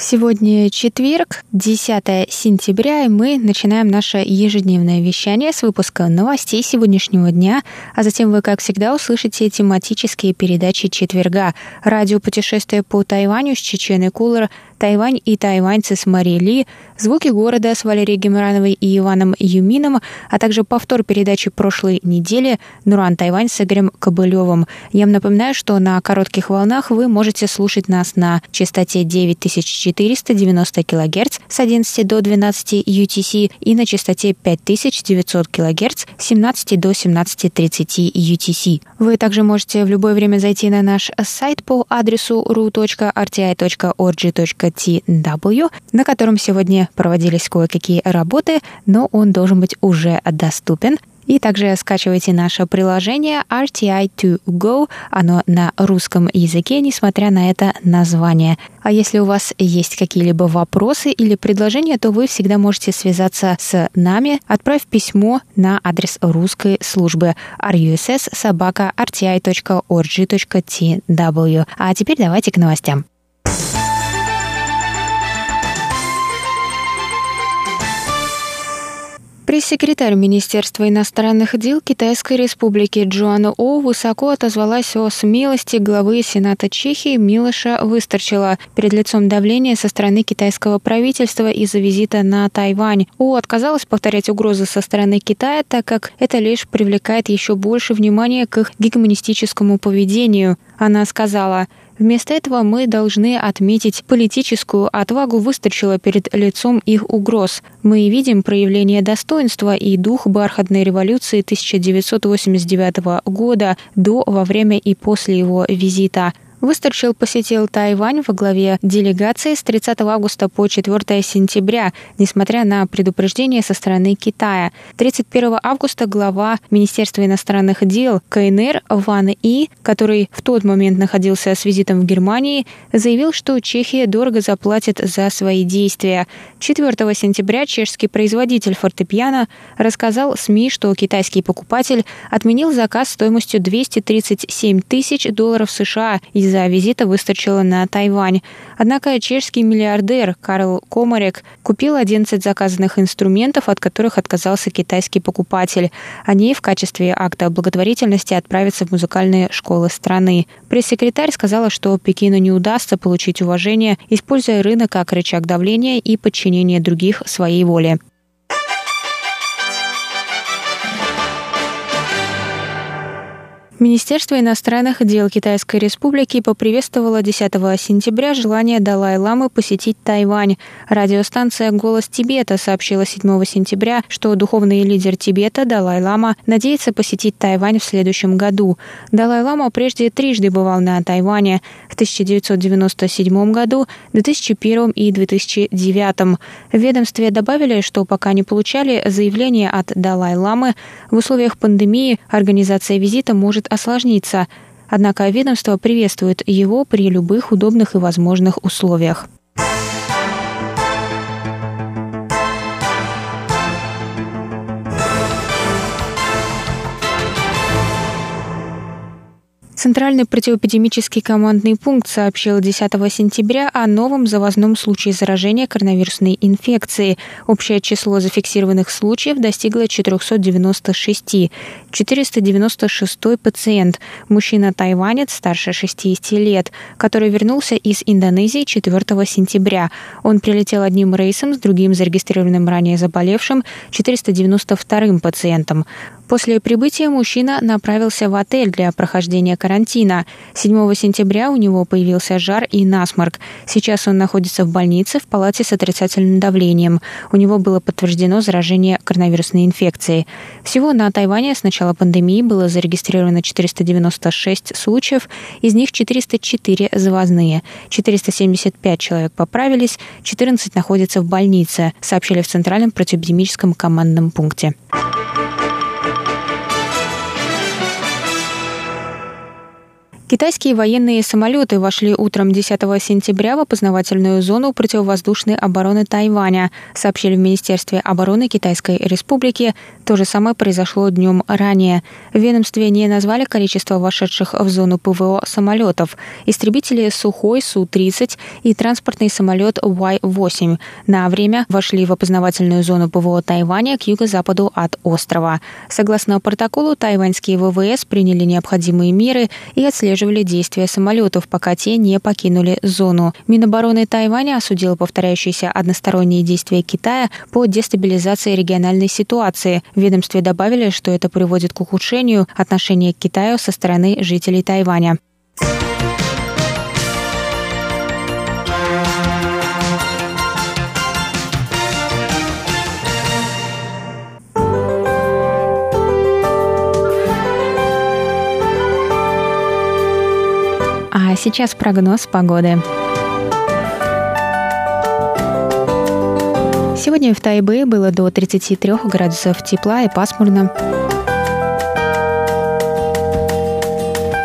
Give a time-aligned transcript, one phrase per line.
[0.00, 7.62] Сегодня четверг, 10 сентября, и мы начинаем наше ежедневное вещание с выпуска новостей сегодняшнего дня,
[7.96, 11.52] а затем вы, как всегда, услышите тематические передачи четверга.
[11.82, 17.74] Радио «Путешествие по Тайваню» с Чеченой Кулер– Тайвань и тайваньцы с Марией Ли, звуки города
[17.74, 23.60] с Валерией Геморановой и Иваном Юмином, а также повтор передачи прошлой недели Нуран Тайвань с
[23.60, 24.66] Игорем Кобылевым.
[24.92, 29.02] Я вам напоминаю, что на коротких волнах вы можете слушать нас на частоте
[29.92, 36.90] 9490 кГц с 11 до 12 UTC и на частоте 5900 кГц с 17 до
[36.90, 38.82] 17.30 UTC.
[38.98, 43.78] Вы также можете в любое время зайти на наш сайт по адресу ru.rti.org.tw
[44.78, 50.98] TW, на котором сегодня проводились кое-какие работы, но он должен быть уже доступен.
[51.28, 54.88] И также скачивайте наше приложение RTI2Go.
[55.10, 58.56] Оно на русском языке, несмотря на это название.
[58.82, 63.90] А если у вас есть какие-либо вопросы или предложения, то вы всегда можете связаться с
[63.94, 69.66] нами, отправив письмо на адрес русской службы russ собака rti.org.tw.
[71.76, 73.04] А теперь давайте к новостям.
[79.58, 87.16] Пресс-секретарь Министерства иностранных дел Китайской Республики Джоанна О высоко отозвалась о смелости главы Сената Чехии
[87.16, 93.06] Милоша Выстарчила перед лицом давления со стороны китайского правительства из-за визита на Тайвань.
[93.18, 98.46] О отказалась повторять угрозы со стороны Китая, так как это лишь привлекает еще больше внимания
[98.46, 100.56] к их гегемонистическому поведению.
[100.78, 101.66] Она сказала,
[101.98, 107.62] Вместо этого мы должны отметить политическую отвагу выстачила перед лицом их угроз.
[107.82, 115.38] Мы видим проявление достоинства и дух бархатной революции 1989 года до, во время и после
[115.38, 116.32] его визита.
[116.60, 123.62] Выстарчил посетил Тайвань во главе делегации с 30 августа по 4 сентября, несмотря на предупреждение
[123.62, 124.72] со стороны Китая.
[124.96, 131.64] 31 августа глава Министерства иностранных дел КНР Ван И, который в тот момент находился с
[131.64, 136.26] визитом в Германии, заявил, что Чехия дорого заплатит за свои действия.
[136.58, 139.46] 4 сентября чешский производитель фортепиано
[139.76, 147.06] рассказал СМИ, что китайский покупатель отменил заказ стоимостью 237 тысяч долларов США из из-за визита
[147.06, 148.40] выстачила на Тайвань.
[148.76, 155.90] Однако чешский миллиардер Карл Комарек купил 11 заказанных инструментов, от которых отказался китайский покупатель.
[156.24, 160.46] Они в качестве акта благотворительности отправятся в музыкальные школы страны.
[160.68, 166.80] Пресс-секретарь сказала, что Пекину не удастся получить уважение, используя рынок как рычаг давления и подчинения
[166.80, 167.98] других своей воле.
[173.80, 180.56] Министерство иностранных дел Китайской Республики поприветствовало 10 сентября желание Далай-ламы посетить Тайвань.
[180.88, 187.84] Радиостанция «Голос Тибета» сообщила 7 сентября, что духовный лидер Тибета Далай-лама надеется посетить Тайвань в
[187.84, 188.78] следующем году.
[189.12, 196.38] Далай-лама прежде трижды бывал на Тайване в 1997 году, 2001 и 2009.
[196.72, 200.74] В ведомстве добавили, что пока не получали заявление от Далай-ламы,
[201.12, 204.48] в условиях пандемии организация визита может осложниться,
[204.88, 209.28] однако ведомство приветствует его при любых удобных и возможных условиях.
[219.88, 227.16] Центральный противоэпидемический командный пункт сообщил 10 сентября о новом завозном случае заражения коронавирусной инфекцией.
[227.46, 231.50] Общее число зафиксированных случаев достигло 496.
[231.90, 233.98] 496 пациент,
[234.28, 239.90] мужчина-тайванец старше 60 лет, который вернулся из Индонезии 4 сентября.
[240.22, 245.86] Он прилетел одним рейсом с другим зарегистрированным ранее заболевшим 492 пациентом.
[246.28, 250.26] После прибытия мужчина направился в отель для прохождения карантина карантина.
[250.54, 253.38] 7 сентября у него появился жар и насморк.
[253.66, 257.00] Сейчас он находится в больнице в палате с отрицательным давлением.
[257.32, 260.26] У него было подтверждено заражение коронавирусной инфекцией.
[260.64, 265.28] Всего на Тайване с начала пандемии было зарегистрировано 496 случаев,
[265.62, 267.62] из них 404 завозные.
[267.88, 274.74] 475 человек поправились, 14 находятся в больнице, сообщили в Центральном противоэпидемическом командном пункте.
[280.28, 287.38] Китайские военные самолеты вошли утром 10 сентября в опознавательную зону противовоздушной обороны Тайваня, сообщили в
[287.38, 289.74] Министерстве обороны Китайской Республики.
[290.04, 292.02] То же самое произошло днем ранее.
[292.34, 296.18] В ведомстве не назвали количество вошедших в зону ПВО самолетов.
[296.44, 300.76] Истребители Сухой Су-30 и транспортный самолет Y-8
[301.06, 305.62] на время вошли в опознавательную зону ПВО Тайваня к юго-западу от острова.
[305.88, 312.18] Согласно протоколу, тайваньские ВВС приняли необходимые меры и отслеживали отслеживали действия самолетов, пока те не
[312.18, 313.34] покинули зону.
[313.46, 319.82] Минобороны Тайваня осудила повторяющиеся односторонние действия Китая по дестабилизации региональной ситуации.
[319.94, 325.18] В ведомстве добавили, что это приводит к ухудшению отношения к Китаю со стороны жителей Тайваня.
[341.48, 342.78] Сейчас прогноз погоды.
[346.94, 350.70] Сегодня в Тайбе было до 33 градусов тепла и пасмурно.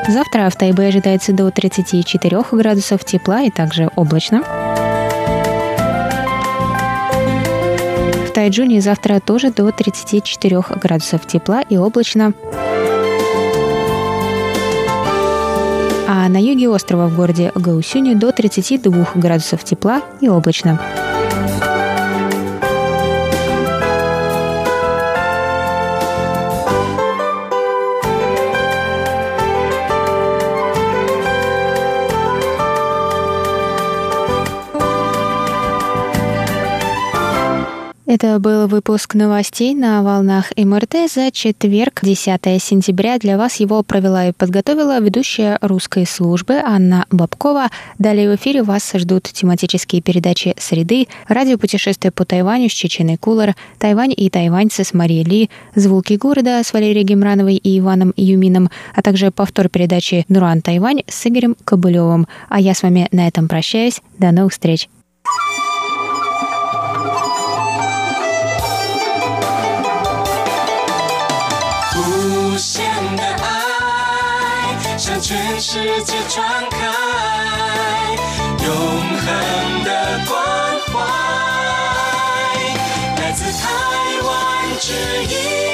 [0.07, 4.41] Завтра в Тайбе ожидается до 34 градусов тепла и также облачно.
[8.27, 12.33] В Тайджуне завтра тоже до 34 градусов тепла и облачно.
[16.15, 20.80] А на юге острова в городе Гаусюни до 32 градусов тепла и облачно.
[38.15, 43.18] Это был выпуск новостей на волнах МРТ за четверг, 10 сентября.
[43.18, 47.69] Для вас его провела и подготовила ведущая русской службы Анна Бабкова.
[47.98, 54.13] Далее в эфире вас ждут тематические передачи «Среды», радиопутешествие по Тайваню с Чеченой Кулар, «Тайвань
[54.16, 59.31] и тайваньцы» с Марией Ли, «Звуки города» с Валерией Гемрановой и Иваном Юмином, а также
[59.31, 62.27] повтор передачи «Нуран Тайвань» с Игорем Кобылевым.
[62.48, 64.04] А я с вами на этом прощаюсь.
[64.19, 64.88] До новых встреч!
[72.53, 72.85] 无限
[73.15, 76.77] 的爱向全世界传开，
[78.63, 80.39] 永恒的关
[80.85, 81.00] 怀，
[83.19, 83.67] 来自台
[84.23, 85.72] 湾之音。